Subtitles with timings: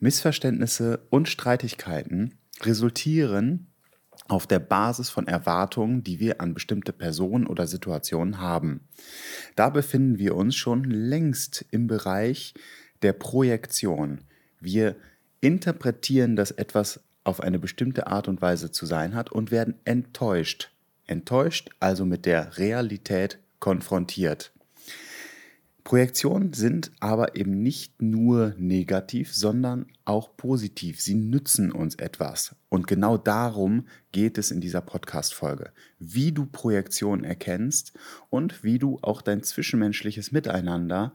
[0.00, 3.66] Missverständnisse und Streitigkeiten resultieren
[4.28, 8.88] auf der Basis von Erwartungen, die wir an bestimmte Personen oder Situationen haben.
[9.56, 12.54] Da befinden wir uns schon längst im Bereich
[13.02, 14.20] der Projektion.
[14.60, 14.96] Wir
[15.40, 20.70] interpretieren, dass etwas auf eine bestimmte Art und Weise zu sein hat und werden enttäuscht.
[21.06, 24.52] Enttäuscht, also mit der Realität konfrontiert.
[25.84, 31.00] Projektionen sind aber eben nicht nur negativ, sondern auch positiv.
[31.00, 32.54] Sie nützen uns etwas.
[32.68, 35.72] Und genau darum geht es in dieser Podcast-Folge.
[35.98, 37.92] Wie du Projektionen erkennst
[38.28, 41.12] und wie du auch dein zwischenmenschliches Miteinander,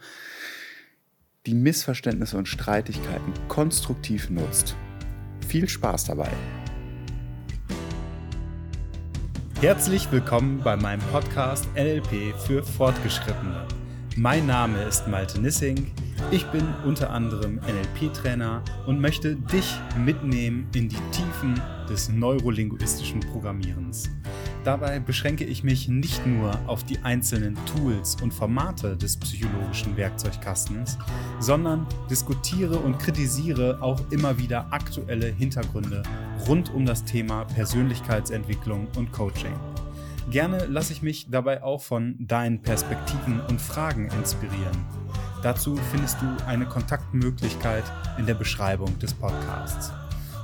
[1.46, 4.76] die Missverständnisse und Streitigkeiten konstruktiv nutzt.
[5.48, 6.32] Viel Spaß dabei!
[9.62, 13.66] Herzlich willkommen bei meinem Podcast NLP für Fortgeschrittene.
[14.18, 15.92] Mein Name ist Malte Nissing.
[16.32, 24.10] Ich bin unter anderem NLP-Trainer und möchte dich mitnehmen in die Tiefen des neurolinguistischen Programmierens.
[24.63, 30.98] Dabei beschränke ich mich nicht nur auf die einzelnen Tools und Formate des psychologischen Werkzeugkastens,
[31.41, 36.04] sondern diskutiere und kritisiere auch immer wieder aktuelle Hintergründe
[36.48, 39.54] rund um das Thema Persönlichkeitsentwicklung und Coaching.
[40.31, 44.84] Gerne lasse ich mich dabei auch von deinen Perspektiven und Fragen inspirieren.
[45.43, 47.84] Dazu findest du eine Kontaktmöglichkeit
[48.18, 49.91] in der Beschreibung des Podcasts.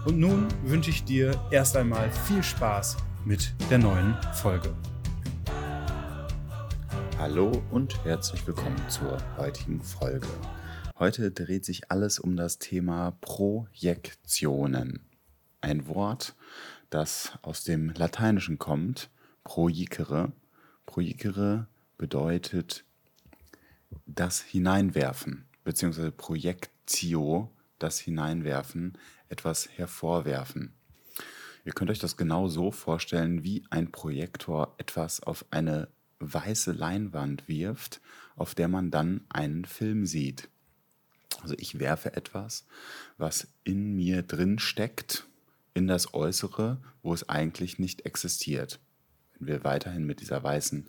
[0.05, 4.71] Und nun wünsche ich dir erst einmal viel Spaß mit der neuen Folge.
[7.17, 10.27] Hallo und herzlich willkommen zur heutigen Folge.
[10.99, 15.07] Heute dreht sich alles um das Thema Projektionen.
[15.59, 16.35] Ein Wort,
[16.91, 19.09] das aus dem Lateinischen kommt
[19.43, 20.31] projicere.
[20.85, 22.83] Projicere bedeutet
[24.05, 28.97] das Hineinwerfen, beziehungsweise Projektio, das Hineinwerfen,
[29.29, 30.73] etwas hervorwerfen.
[31.63, 35.87] Ihr könnt euch das genau so vorstellen, wie ein Projektor etwas auf eine
[36.19, 38.01] weiße Leinwand wirft,
[38.35, 40.49] auf der man dann einen Film sieht.
[41.41, 42.65] Also ich werfe etwas,
[43.17, 45.27] was in mir drin steckt,
[45.73, 48.79] in das Äußere, wo es eigentlich nicht existiert
[49.47, 50.87] wir weiterhin mit dieser weißen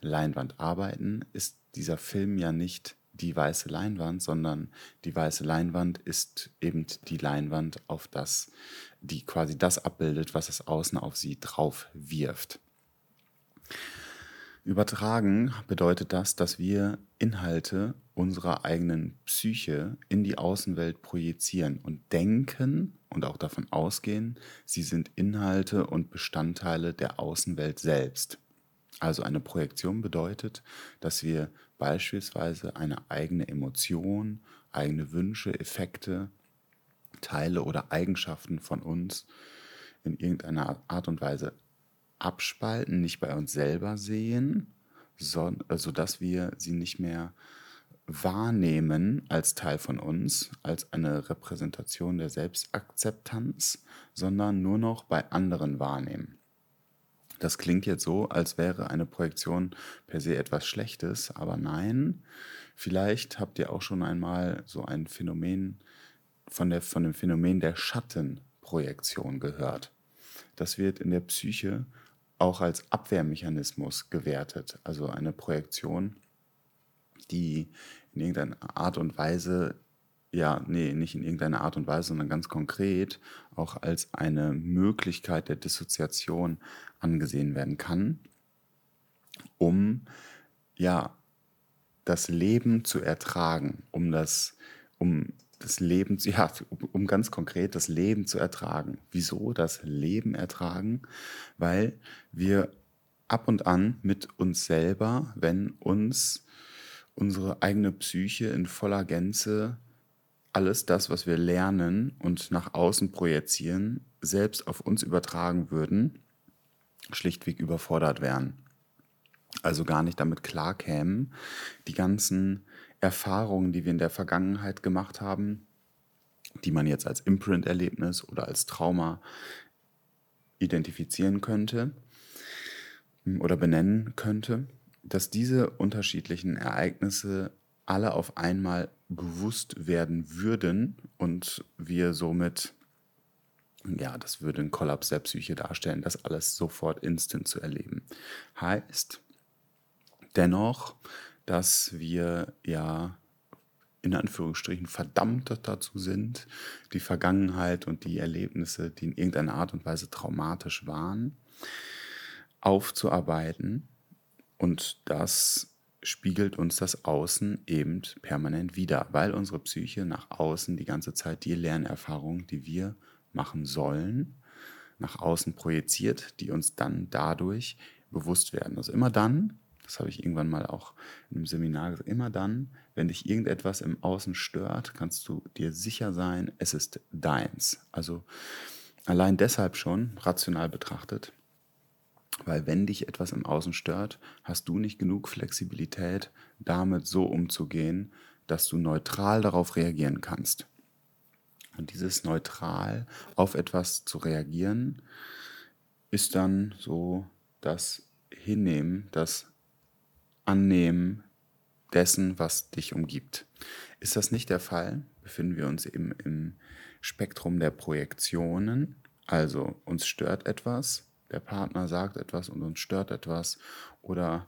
[0.00, 4.70] Leinwand arbeiten, ist dieser Film ja nicht die weiße Leinwand, sondern
[5.04, 8.50] die weiße Leinwand ist eben die Leinwand, auf das,
[9.00, 12.58] die quasi das abbildet, was es außen auf sie drauf wirft.
[14.64, 22.98] Übertragen bedeutet das, dass wir Inhalte unserer eigenen Psyche in die Außenwelt projizieren und denken
[23.10, 28.38] und auch davon ausgehen, sie sind Inhalte und Bestandteile der Außenwelt selbst.
[29.00, 30.62] Also eine Projektion bedeutet,
[31.00, 36.30] dass wir beispielsweise eine eigene Emotion, eigene Wünsche, Effekte,
[37.20, 39.26] Teile oder Eigenschaften von uns
[40.04, 41.54] in irgendeiner Art und Weise
[42.18, 44.72] abspalten, nicht bei uns selber sehen,
[45.18, 47.32] sodass wir sie nicht mehr
[48.06, 55.78] wahrnehmen als Teil von uns, als eine Repräsentation der Selbstakzeptanz, sondern nur noch bei anderen
[55.78, 56.38] wahrnehmen.
[57.40, 59.74] Das klingt jetzt so, als wäre eine Projektion
[60.06, 62.22] per se etwas Schlechtes, aber nein,
[62.76, 65.80] vielleicht habt ihr auch schon einmal so ein Phänomen
[66.48, 69.90] von, der, von dem Phänomen der Schattenprojektion gehört.
[70.56, 71.86] Das wird in der Psyche
[72.38, 76.16] auch als Abwehrmechanismus gewertet, also eine Projektion,
[77.26, 77.70] die
[78.12, 79.76] in irgendeiner Art und Weise,
[80.32, 83.20] ja, nee, nicht in irgendeiner Art und Weise, sondern ganz konkret
[83.54, 86.58] auch als eine Möglichkeit der Dissoziation
[86.98, 88.18] angesehen werden kann,
[89.58, 90.02] um
[90.76, 91.16] ja
[92.04, 94.56] das Leben zu ertragen, um das,
[94.98, 96.50] um das Leben, ja,
[96.92, 98.98] um ganz konkret das Leben zu ertragen.
[99.10, 101.02] Wieso das Leben ertragen?
[101.58, 101.98] Weil
[102.32, 102.70] wir
[103.28, 106.44] ab und an mit uns selber, wenn uns
[107.14, 109.78] unsere eigene Psyche in voller Gänze
[110.54, 116.20] alles das, was wir lernen und nach außen projizieren, selbst auf uns übertragen würden,
[117.10, 118.54] schlichtweg überfordert wären.
[119.62, 121.34] Also gar nicht damit klarkämen,
[121.88, 122.64] die ganzen
[123.00, 125.66] Erfahrungen, die wir in der Vergangenheit gemacht haben,
[126.64, 129.20] die man jetzt als Imprint-Erlebnis oder als Trauma
[130.60, 131.94] identifizieren könnte
[133.40, 134.68] oder benennen könnte,
[135.04, 137.52] dass diese unterschiedlichen Ereignisse
[137.86, 142.74] alle auf einmal bewusst werden würden und wir somit,
[143.84, 148.02] ja, das würde einen Kollaps der Psyche darstellen, das alles sofort instant zu erleben.
[148.58, 149.20] Heißt
[150.36, 150.96] dennoch,
[151.46, 153.18] dass wir ja
[154.04, 156.46] in Anführungsstrichen verdammt dazu sind,
[156.92, 161.36] die Vergangenheit und die Erlebnisse, die in irgendeiner Art und Weise traumatisch waren,
[162.60, 163.88] aufzuarbeiten.
[164.64, 170.86] Und das spiegelt uns das Außen eben permanent wieder, weil unsere Psyche nach außen die
[170.86, 172.96] ganze Zeit die Lernerfahrungen, die wir
[173.34, 174.36] machen sollen,
[174.98, 177.76] nach außen projiziert, die uns dann dadurch
[178.10, 178.78] bewusst werden.
[178.78, 180.94] Also immer dann, das habe ich irgendwann mal auch
[181.30, 185.74] in einem Seminar gesagt, immer dann, wenn dich irgendetwas im Außen stört, kannst du dir
[185.74, 187.80] sicher sein, es ist deins.
[187.92, 188.24] Also
[189.04, 191.34] allein deshalb schon, rational betrachtet,
[192.44, 198.12] weil wenn dich etwas im Außen stört, hast du nicht genug Flexibilität, damit so umzugehen,
[198.46, 200.66] dass du neutral darauf reagieren kannst.
[201.76, 205.02] Und dieses neutral auf etwas zu reagieren,
[206.10, 207.26] ist dann so
[207.60, 209.46] das Hinnehmen, das
[210.44, 211.24] Annehmen
[211.92, 213.46] dessen, was dich umgibt.
[214.00, 216.56] Ist das nicht der Fall, befinden wir uns eben im
[217.00, 218.96] Spektrum der Projektionen.
[219.26, 223.58] Also uns stört etwas, der Partner sagt etwas und uns stört etwas
[224.02, 224.46] oder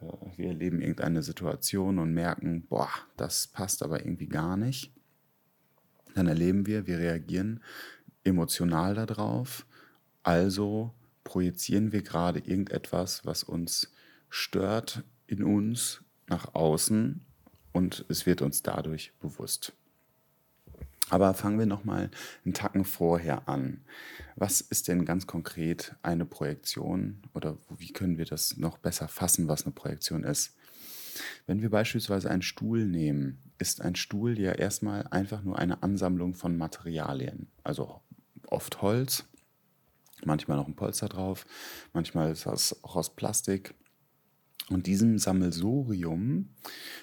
[0.00, 4.92] äh, wir erleben irgendeine Situation und merken, boah, das passt aber irgendwie gar nicht.
[6.14, 7.62] Dann erleben wir, wir reagieren
[8.24, 9.66] emotional darauf,
[10.22, 13.92] also projizieren wir gerade irgendetwas, was uns
[14.30, 17.24] stört in uns nach außen
[17.72, 19.74] und es wird uns dadurch bewusst.
[21.08, 22.10] Aber fangen wir nochmal
[22.44, 23.82] einen Tacken vorher an.
[24.34, 29.46] Was ist denn ganz konkret eine Projektion oder wie können wir das noch besser fassen,
[29.46, 30.56] was eine Projektion ist?
[31.46, 36.34] Wenn wir beispielsweise einen Stuhl nehmen, ist ein Stuhl ja erstmal einfach nur eine Ansammlung
[36.34, 37.48] von Materialien.
[37.62, 38.00] Also
[38.48, 39.24] oft Holz,
[40.24, 41.46] manchmal noch ein Polster drauf,
[41.92, 43.74] manchmal ist das auch aus Plastik.
[44.68, 46.50] Und diesem Sammelsurium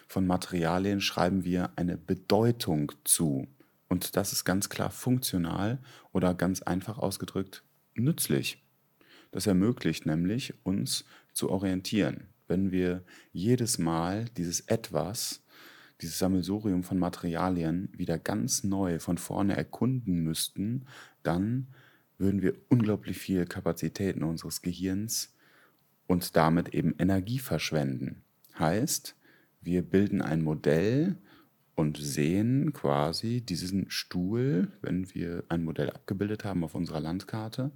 [0.07, 3.47] von Materialien schreiben wir eine Bedeutung zu.
[3.94, 5.78] Und das ist ganz klar funktional
[6.13, 7.63] oder ganz einfach ausgedrückt
[7.94, 8.66] nützlich.
[9.30, 12.25] Das ermöglicht nämlich uns zu orientieren.
[12.48, 13.04] Wenn wir
[13.34, 15.44] jedes Mal dieses etwas,
[16.01, 20.88] dieses Sammelsurium von Materialien wieder ganz neu von vorne erkunden müssten,
[21.22, 21.68] dann
[22.18, 25.36] würden wir unglaublich viel Kapazitäten unseres Gehirns
[26.07, 28.24] und damit eben Energie verschwenden.
[28.57, 29.16] Heißt,
[29.62, 31.18] wir bilden ein Modell
[31.75, 37.72] und sehen quasi diesen Stuhl, wenn wir ein Modell abgebildet haben auf unserer Landkarte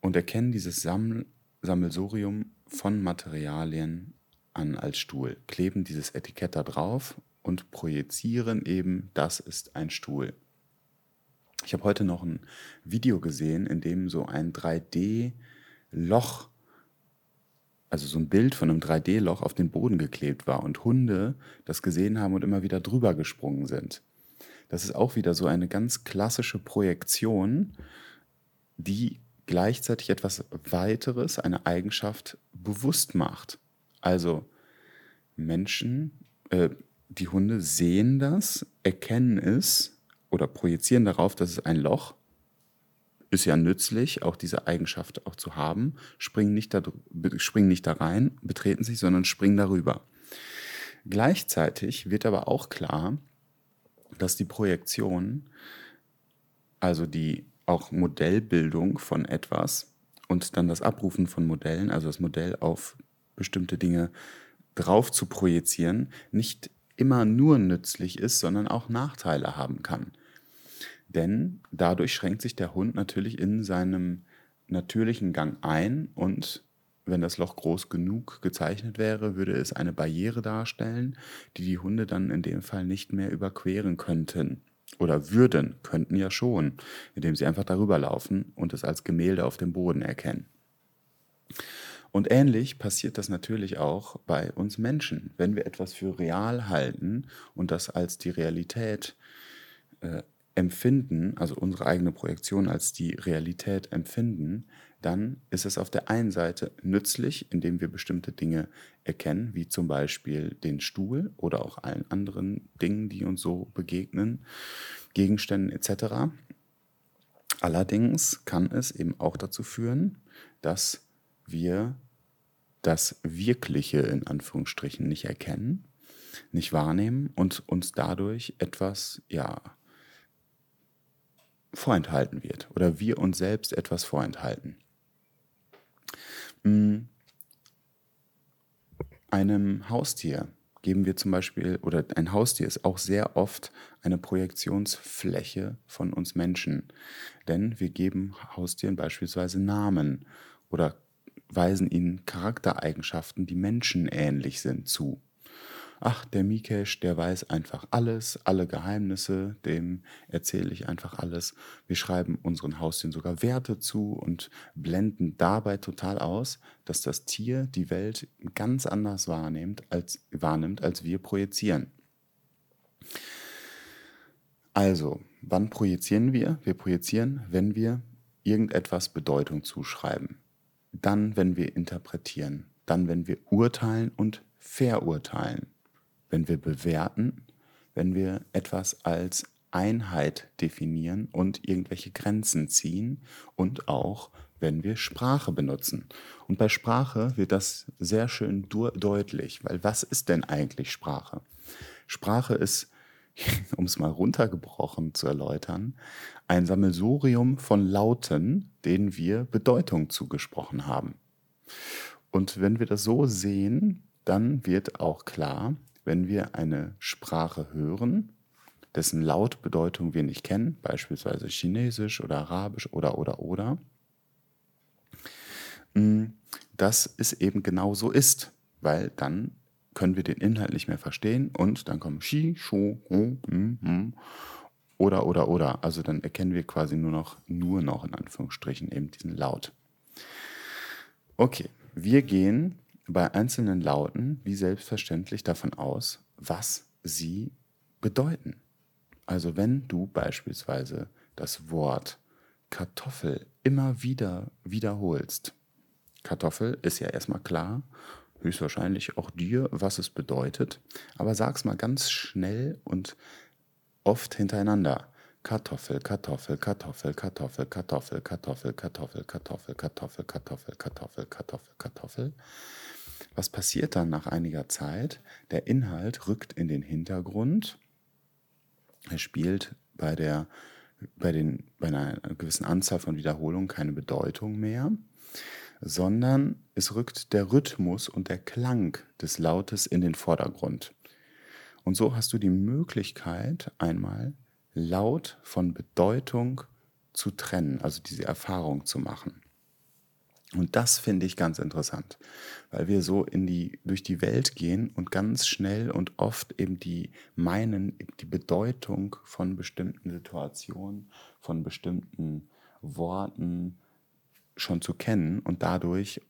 [0.00, 1.26] und erkennen dieses Sammel
[1.64, 4.14] Sammelsurium von Materialien
[4.52, 10.34] an als Stuhl, kleben dieses Etikett da drauf und projizieren eben, das ist ein Stuhl.
[11.64, 12.40] Ich habe heute noch ein
[12.84, 16.50] Video gesehen, in dem so ein 3D-Loch
[17.92, 21.34] also so ein Bild von einem 3D-Loch auf den Boden geklebt war und Hunde
[21.66, 24.00] das gesehen haben und immer wieder drüber gesprungen sind.
[24.70, 27.74] Das ist auch wieder so eine ganz klassische Projektion,
[28.78, 33.58] die gleichzeitig etwas weiteres, eine Eigenschaft bewusst macht.
[34.00, 34.46] Also
[35.36, 36.12] Menschen,
[36.48, 36.70] äh,
[37.10, 39.98] die Hunde sehen das, erkennen es
[40.30, 42.14] oder projizieren darauf, dass es ein Loch
[43.32, 45.94] ist ja nützlich, auch diese Eigenschaft auch zu haben.
[46.18, 46.82] Springen nicht da,
[47.38, 50.06] springen nicht da rein, betreten sich, sondern springen darüber.
[51.08, 53.16] Gleichzeitig wird aber auch klar,
[54.18, 55.48] dass die Projektion,
[56.78, 59.94] also die auch Modellbildung von etwas
[60.28, 62.98] und dann das Abrufen von Modellen, also das Modell auf
[63.34, 64.10] bestimmte Dinge
[64.74, 70.12] drauf zu projizieren, nicht immer nur nützlich ist, sondern auch Nachteile haben kann.
[71.14, 74.22] Denn dadurch schränkt sich der Hund natürlich in seinem
[74.68, 76.64] natürlichen Gang ein und
[77.04, 81.16] wenn das Loch groß genug gezeichnet wäre, würde es eine Barriere darstellen,
[81.56, 84.62] die die Hunde dann in dem Fall nicht mehr überqueren könnten.
[84.98, 86.74] Oder würden, könnten ja schon,
[87.14, 90.46] indem sie einfach darüber laufen und es als Gemälde auf dem Boden erkennen.
[92.12, 95.32] Und ähnlich passiert das natürlich auch bei uns Menschen.
[95.38, 99.16] Wenn wir etwas für real halten und das als die Realität
[100.00, 100.22] äh,
[100.54, 104.66] empfinden, also unsere eigene Projektion als die Realität empfinden,
[105.00, 108.68] dann ist es auf der einen Seite nützlich, indem wir bestimmte Dinge
[109.04, 114.44] erkennen, wie zum Beispiel den Stuhl oder auch allen anderen Dingen, die uns so begegnen,
[115.14, 116.32] Gegenständen etc.
[117.60, 120.18] Allerdings kann es eben auch dazu führen,
[120.60, 121.04] dass
[121.46, 121.96] wir
[122.82, 125.84] das Wirkliche in Anführungsstrichen nicht erkennen,
[126.50, 129.60] nicht wahrnehmen und uns dadurch etwas, ja,
[131.74, 134.76] vorenthalten wird oder wir uns selbst etwas vorenthalten.
[136.62, 136.98] Mm.
[139.30, 140.48] Einem Haustier
[140.82, 146.34] geben wir zum Beispiel, oder ein Haustier ist auch sehr oft eine Projektionsfläche von uns
[146.34, 146.88] Menschen.
[147.48, 150.26] Denn wir geben Haustieren beispielsweise Namen
[150.70, 150.96] oder
[151.48, 155.22] weisen ihnen Charaktereigenschaften, die menschenähnlich sind, zu
[156.04, 161.54] ach, der Mikesh, der weiß einfach alles, alle Geheimnisse, dem erzähle ich einfach alles.
[161.86, 167.66] Wir schreiben unseren Haustieren sogar Werte zu und blenden dabei total aus, dass das Tier
[167.66, 171.92] die Welt ganz anders wahrnimmt, als, wahrnimmt, als wir projizieren.
[174.74, 176.58] Also, wann projizieren wir?
[176.64, 178.00] Wir projizieren, wenn wir
[178.42, 180.40] irgendetwas Bedeutung zuschreiben.
[180.92, 182.66] Dann, wenn wir interpretieren.
[182.86, 185.71] Dann, wenn wir urteilen und verurteilen
[186.32, 187.46] wenn wir bewerten,
[187.94, 193.22] wenn wir etwas als Einheit definieren und irgendwelche Grenzen ziehen
[193.54, 196.08] und auch wenn wir Sprache benutzen.
[196.48, 201.42] Und bei Sprache wird das sehr schön deutlich, weil was ist denn eigentlich Sprache?
[202.06, 202.90] Sprache ist,
[203.76, 205.94] um es mal runtergebrochen zu erläutern,
[206.48, 211.14] ein Sammelsurium von Lauten, denen wir Bedeutung zugesprochen haben.
[212.30, 215.74] Und wenn wir das so sehen, dann wird auch klar,
[216.04, 218.32] wenn wir eine Sprache hören,
[218.94, 223.78] dessen Lautbedeutung wir nicht kennen, beispielsweise Chinesisch oder Arabisch oder oder oder,
[225.94, 226.24] mm,
[226.76, 229.52] dass es eben genau so ist, weil dann
[229.94, 234.14] können wir den Inhalt nicht mehr verstehen und dann kommen Shi, Shu, Hu, hm, hm,
[234.98, 235.84] oder oder oder.
[235.84, 239.72] Also dann erkennen wir quasi nur noch, nur noch in Anführungsstrichen eben diesen Laut.
[241.36, 247.52] Okay, wir gehen bei einzelnen Lauten wie selbstverständlich davon aus, was sie
[248.00, 248.60] bedeuten.
[249.26, 252.18] Also wenn du beispielsweise das Wort
[252.70, 255.54] Kartoffel immer wieder wiederholst,
[256.22, 257.82] Kartoffel ist ja erstmal klar,
[258.40, 260.80] höchstwahrscheinlich auch dir, was es bedeutet,
[261.16, 263.16] aber sag's mal ganz schnell und
[264.04, 265.11] oft hintereinander.
[265.42, 272.32] Kartoffel, Kartoffel, Kartoffel, Kartoffel, Kartoffel, Kartoffel, Kartoffel, Kartoffel, Kartoffel, Kartoffel, Kartoffel, Kartoffel, Kartoffel.
[273.34, 275.20] Was passiert dann nach einiger Zeit?
[275.50, 277.78] Der Inhalt rückt in den Hintergrund.
[279.10, 280.46] Er spielt bei, der,
[281.16, 284.92] bei, den, bei einer gewissen Anzahl von Wiederholungen keine Bedeutung mehr,
[285.80, 290.94] sondern es rückt der Rhythmus und der Klang des Lautes in den Vordergrund.
[291.82, 294.34] Und so hast du die Möglichkeit, einmal
[294.74, 296.62] Laut von Bedeutung
[297.12, 299.42] zu trennen, also diese Erfahrung zu machen.
[300.54, 302.18] Und das finde ich ganz interessant,
[302.70, 306.78] weil wir so in die, durch die Welt gehen und ganz schnell und oft eben
[306.78, 311.10] die meinen, die Bedeutung von bestimmten Situationen,
[311.40, 312.48] von bestimmten
[312.82, 313.78] Worten
[314.56, 316.20] schon zu kennen und dadurch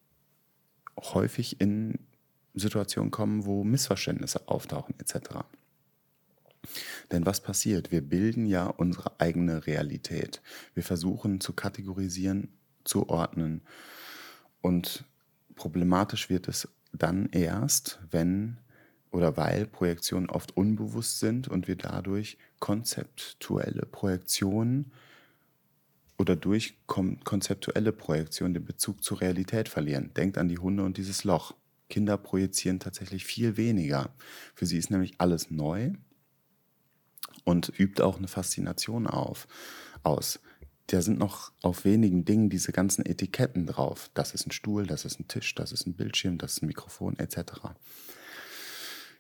[0.96, 1.99] häufig in
[2.54, 5.40] Situationen kommen, wo Missverständnisse auftauchen etc.
[7.11, 7.90] Denn was passiert?
[7.90, 10.42] Wir bilden ja unsere eigene Realität.
[10.75, 12.49] Wir versuchen zu kategorisieren,
[12.85, 13.62] zu ordnen,
[14.62, 15.04] und
[15.57, 18.59] problematisch wird es dann erst, wenn
[19.11, 24.92] oder weil Projektionen oft unbewusst sind und wir dadurch konzeptuelle Projektionen
[26.16, 30.14] oder durch konzeptuelle Projektionen den Bezug zur Realität verlieren.
[30.14, 31.54] Denkt an die Hunde und dieses Loch.
[31.90, 34.14] Kinder projizieren tatsächlich viel weniger.
[34.54, 35.92] Für sie ist nämlich alles neu
[37.44, 39.46] und übt auch eine Faszination auf,
[40.02, 40.40] aus
[40.88, 44.11] da sind noch auf wenigen Dingen diese ganzen Etiketten drauf.
[44.14, 46.66] Das ist ein Stuhl, das ist ein Tisch, das ist ein Bildschirm, das ist ein
[46.66, 47.52] Mikrofon etc.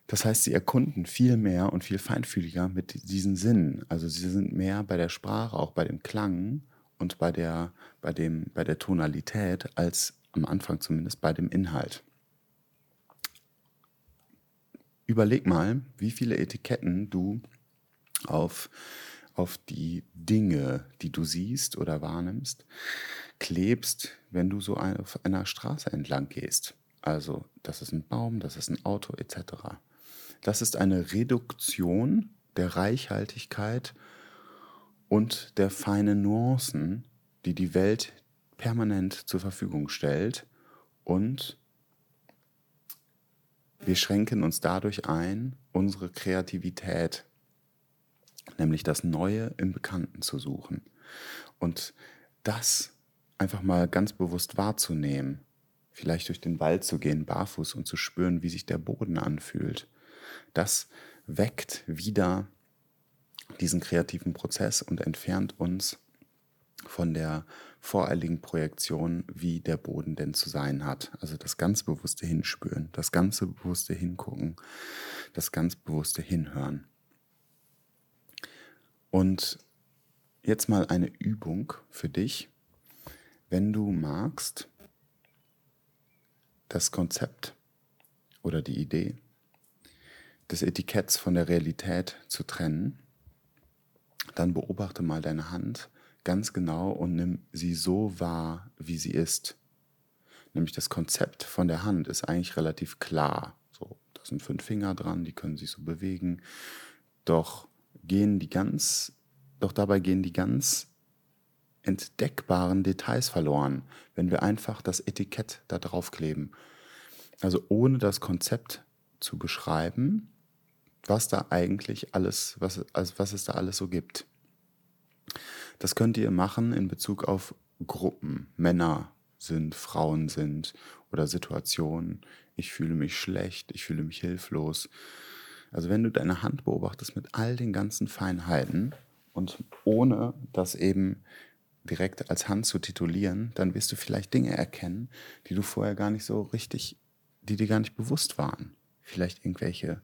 [0.06, 3.84] Das heißt, sie erkunden viel mehr und viel feinfühliger mit diesen Sinnen.
[3.88, 6.62] Also sie sind mehr bei der Sprache, auch bei dem Klang
[6.98, 12.02] und bei der, bei dem, bei der Tonalität als am Anfang zumindest bei dem Inhalt.
[15.06, 17.40] Überleg mal, wie viele Etiketten du
[18.28, 18.70] auf
[19.34, 22.64] auf die Dinge, die du siehst oder wahrnimmst,
[23.38, 26.74] klebst, wenn du so auf einer Straße entlang gehst.
[27.00, 29.78] Also, das ist ein Baum, das ist ein Auto etc.
[30.42, 33.94] Das ist eine Reduktion der Reichhaltigkeit
[35.08, 37.04] und der feinen Nuancen,
[37.44, 38.12] die die Welt
[38.56, 40.46] permanent zur Verfügung stellt
[41.04, 41.58] und
[43.84, 47.24] wir schränken uns dadurch ein, unsere Kreativität
[48.58, 50.82] nämlich das Neue im Bekannten zu suchen.
[51.58, 51.94] Und
[52.42, 52.92] das
[53.38, 55.40] einfach mal ganz bewusst wahrzunehmen,
[55.90, 59.88] vielleicht durch den Wald zu gehen, barfuß und zu spüren, wie sich der Boden anfühlt,
[60.54, 60.88] das
[61.26, 62.48] weckt wieder
[63.60, 65.98] diesen kreativen Prozess und entfernt uns
[66.86, 67.46] von der
[67.80, 71.12] voreiligen Projektion, wie der Boden denn zu sein hat.
[71.20, 74.56] Also das ganz bewusste Hinspüren, das ganze bewusste Hingucken,
[75.32, 76.86] das ganz bewusste Hinhören.
[79.12, 79.58] Und
[80.42, 82.48] jetzt mal eine Übung für dich.
[83.50, 84.70] Wenn du magst,
[86.68, 87.54] das Konzept
[88.42, 89.16] oder die Idee
[90.50, 93.00] des Etiketts von der Realität zu trennen,
[94.34, 95.90] dann beobachte mal deine Hand
[96.24, 99.58] ganz genau und nimm sie so wahr, wie sie ist.
[100.54, 103.58] Nämlich das Konzept von der Hand ist eigentlich relativ klar.
[103.72, 106.40] So, da sind fünf Finger dran, die können sich so bewegen.
[107.26, 107.68] Doch
[108.02, 109.12] gehen die ganz,
[109.60, 110.88] doch dabei gehen die ganz
[111.82, 113.82] entdeckbaren Details verloren,
[114.14, 116.52] wenn wir einfach das Etikett da drauf kleben.
[117.40, 118.84] Also ohne das Konzept
[119.18, 120.32] zu beschreiben,
[121.06, 124.26] was da eigentlich alles, was, also was es da alles so gibt.
[125.78, 127.54] Das könnt ihr machen in Bezug auf
[127.86, 128.52] Gruppen.
[128.56, 130.74] Männer sind, Frauen sind
[131.10, 132.20] oder Situationen.
[132.54, 134.88] Ich fühle mich schlecht, ich fühle mich hilflos.
[135.72, 138.94] Also wenn du deine Hand beobachtest mit all den ganzen Feinheiten
[139.32, 141.24] und ohne das eben
[141.84, 145.08] direkt als Hand zu titulieren, dann wirst du vielleicht Dinge erkennen,
[145.48, 146.98] die du vorher gar nicht so richtig,
[147.40, 148.76] die dir gar nicht bewusst waren.
[149.00, 150.00] Vielleicht irgendwelche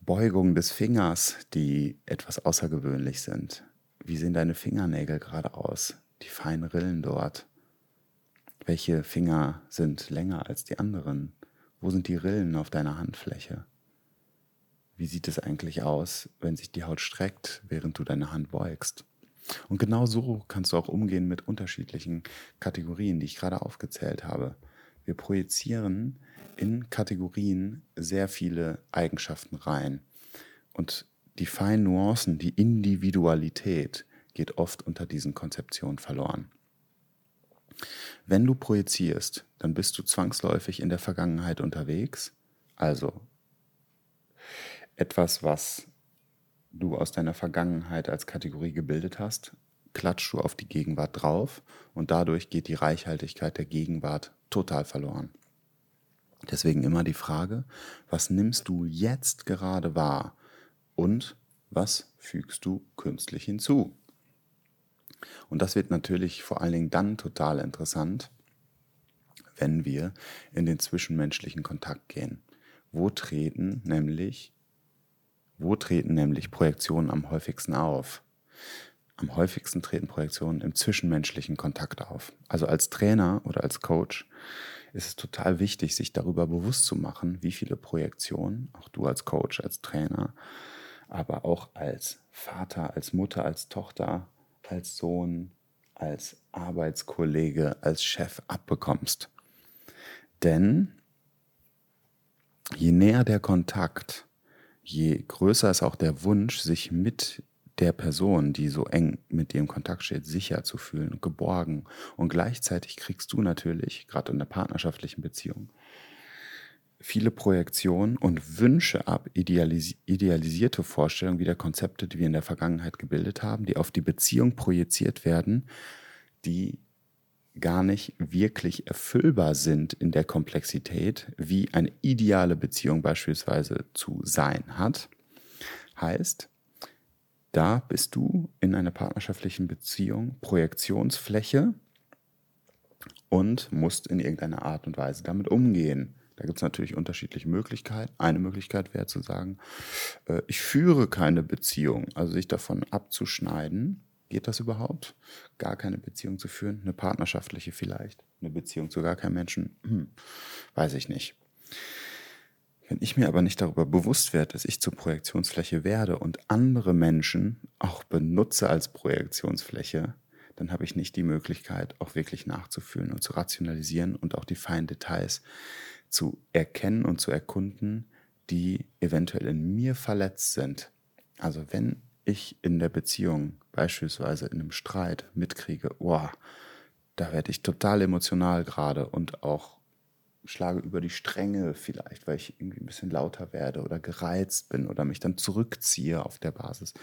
[0.00, 3.64] Beugungen des Fingers, die etwas außergewöhnlich sind.
[4.02, 5.98] Wie sehen deine Fingernägel gerade aus?
[6.22, 7.46] Die feinen Rillen dort.
[8.64, 11.32] Welche Finger sind länger als die anderen?
[11.80, 13.66] Wo sind die Rillen auf deiner Handfläche?
[15.00, 19.06] Wie sieht es eigentlich aus, wenn sich die Haut streckt, während du deine Hand beugst?
[19.70, 22.22] Und genau so kannst du auch umgehen mit unterschiedlichen
[22.60, 24.56] Kategorien, die ich gerade aufgezählt habe.
[25.06, 26.18] Wir projizieren
[26.58, 30.02] in Kategorien sehr viele Eigenschaften rein.
[30.74, 31.06] Und
[31.38, 34.04] die feinen Nuancen, die Individualität
[34.34, 36.50] geht oft unter diesen Konzeptionen verloren.
[38.26, 42.34] Wenn du projizierst, dann bist du zwangsläufig in der Vergangenheit unterwegs,
[42.76, 43.22] also
[45.00, 45.86] etwas, was
[46.72, 49.56] du aus deiner Vergangenheit als Kategorie gebildet hast,
[49.92, 51.62] klatschst du auf die Gegenwart drauf
[51.94, 55.30] und dadurch geht die Reichhaltigkeit der Gegenwart total verloren.
[56.50, 57.64] Deswegen immer die Frage,
[58.08, 60.36] was nimmst du jetzt gerade wahr
[60.94, 61.36] und
[61.70, 63.96] was fügst du künstlich hinzu?
[65.48, 68.30] Und das wird natürlich vor allen Dingen dann total interessant,
[69.56, 70.14] wenn wir
[70.52, 72.42] in den zwischenmenschlichen Kontakt gehen.
[72.92, 74.54] Wo treten nämlich,
[75.60, 78.22] wo treten nämlich Projektionen am häufigsten auf?
[79.16, 82.32] Am häufigsten treten Projektionen im zwischenmenschlichen Kontakt auf.
[82.48, 84.28] Also als Trainer oder als Coach
[84.92, 89.24] ist es total wichtig, sich darüber bewusst zu machen, wie viele Projektionen, auch du als
[89.24, 90.34] Coach, als Trainer,
[91.08, 94.28] aber auch als Vater, als Mutter, als Tochter,
[94.68, 95.52] als Sohn,
[95.94, 99.28] als Arbeitskollege, als Chef abbekommst.
[100.42, 100.92] Denn
[102.76, 104.26] je näher der Kontakt,
[104.90, 107.42] je größer ist auch der Wunsch, sich mit
[107.78, 111.84] der Person, die so eng mit dir im Kontakt steht, sicher zu fühlen, geborgen.
[112.16, 115.72] Und gleichzeitig kriegst du natürlich, gerade in der partnerschaftlichen Beziehung,
[117.00, 122.42] viele Projektionen und Wünsche ab, idealis idealisierte Vorstellungen wie der Konzepte, die wir in der
[122.42, 125.66] Vergangenheit gebildet haben, die auf die Beziehung projiziert werden,
[126.44, 126.78] die
[127.58, 134.64] gar nicht wirklich erfüllbar sind in der Komplexität, wie eine ideale Beziehung beispielsweise zu sein
[134.78, 135.08] hat.
[136.00, 136.48] Heißt,
[137.52, 141.74] da bist du in einer partnerschaftlichen Beziehung Projektionsfläche
[143.28, 146.14] und musst in irgendeiner Art und Weise damit umgehen.
[146.36, 148.12] Da gibt es natürlich unterschiedliche Möglichkeiten.
[148.18, 149.58] Eine Möglichkeit wäre zu sagen,
[150.26, 154.02] äh, ich führe keine Beziehung, also sich davon abzuschneiden.
[154.30, 155.16] Geht das überhaupt?
[155.58, 156.80] Gar keine Beziehung zu führen?
[156.82, 158.24] Eine partnerschaftliche vielleicht?
[158.40, 159.76] Eine Beziehung zu gar keinem Menschen?
[159.82, 160.12] Hm,
[160.74, 161.34] weiß ich nicht.
[162.88, 166.94] Wenn ich mir aber nicht darüber bewusst werde, dass ich zur Projektionsfläche werde und andere
[166.94, 170.14] Menschen auch benutze als Projektionsfläche,
[170.54, 174.54] dann habe ich nicht die Möglichkeit, auch wirklich nachzufühlen und zu rationalisieren und auch die
[174.54, 175.42] feinen Details
[176.08, 178.08] zu erkennen und zu erkunden,
[178.48, 180.92] die eventuell in mir verletzt sind.
[181.38, 186.30] Also wenn ich in der Beziehung, beispielsweise in einem Streit, mitkriege, wow,
[187.16, 189.80] da werde ich total emotional gerade und auch
[190.44, 194.86] schlage über die Stränge vielleicht, weil ich irgendwie ein bisschen lauter werde oder gereizt bin
[194.86, 196.94] oder mich dann zurückziehe auf der Basis,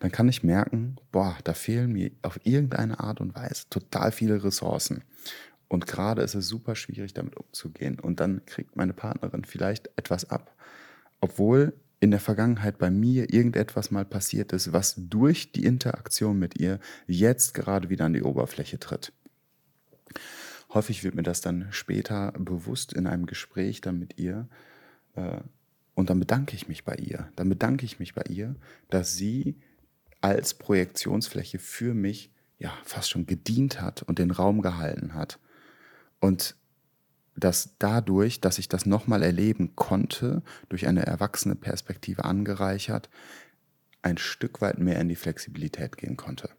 [0.00, 4.44] dann kann ich merken, boah, da fehlen mir auf irgendeine Art und Weise total viele
[4.44, 5.02] Ressourcen.
[5.68, 7.98] Und gerade ist es super schwierig, damit umzugehen.
[7.98, 10.54] Und dann kriegt meine Partnerin vielleicht etwas ab,
[11.20, 11.72] obwohl
[12.04, 16.78] in der Vergangenheit bei mir irgendetwas mal passiert ist, was durch die Interaktion mit ihr
[17.06, 19.10] jetzt gerade wieder an die Oberfläche tritt.
[20.74, 24.46] Häufig wird mir das dann später bewusst in einem Gespräch dann mit ihr.
[25.14, 25.38] Äh,
[25.94, 27.26] und dann bedanke ich mich bei ihr.
[27.36, 28.54] Dann bedanke ich mich bei ihr,
[28.90, 29.56] dass sie
[30.20, 35.38] als Projektionsfläche für mich ja fast schon gedient hat und den Raum gehalten hat.
[36.20, 36.54] Und
[37.36, 43.08] dass dadurch, dass ich das nochmal erleben konnte, durch eine erwachsene Perspektive angereichert,
[44.02, 46.50] ein Stück weit mehr in die Flexibilität gehen konnte.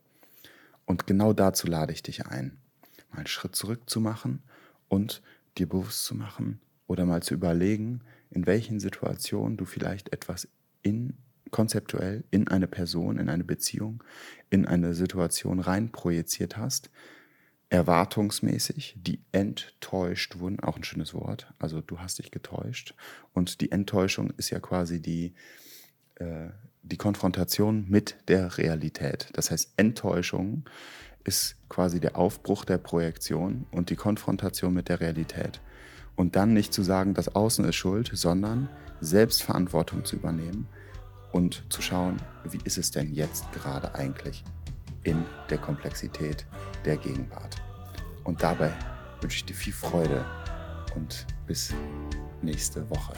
[0.86, 2.58] Und genau dazu lade ich dich ein,
[3.12, 4.44] mal einen Schritt zurück zu machen
[4.88, 5.22] und
[5.58, 10.48] dir bewusst zu machen oder mal zu überlegen, in welchen Situationen du vielleicht etwas
[10.82, 11.14] in
[11.52, 14.04] konzeptuell in eine Person, in eine Beziehung,
[14.50, 16.90] in eine Situation rein projiziert hast,
[17.70, 22.94] erwartungsmäßig, die enttäuscht wurden, auch ein schönes Wort, also du hast dich getäuscht
[23.34, 25.34] und die Enttäuschung ist ja quasi die,
[26.16, 26.50] äh,
[26.84, 29.30] die Konfrontation mit der Realität.
[29.34, 30.70] Das heißt, Enttäuschung
[31.24, 35.60] ist quasi der Aufbruch der Projektion und die Konfrontation mit der Realität.
[36.16, 38.70] Und dann nicht zu sagen, das Außen ist schuld, sondern
[39.02, 40.68] Selbstverantwortung zu übernehmen
[41.34, 42.18] und zu schauen,
[42.50, 44.44] wie ist es denn jetzt gerade eigentlich
[45.06, 46.46] in der Komplexität
[46.84, 47.56] der Gegenwart.
[48.24, 48.72] Und dabei
[49.22, 50.26] wünsche ich dir viel Freude
[50.96, 51.74] und bis
[52.42, 53.14] nächste Woche.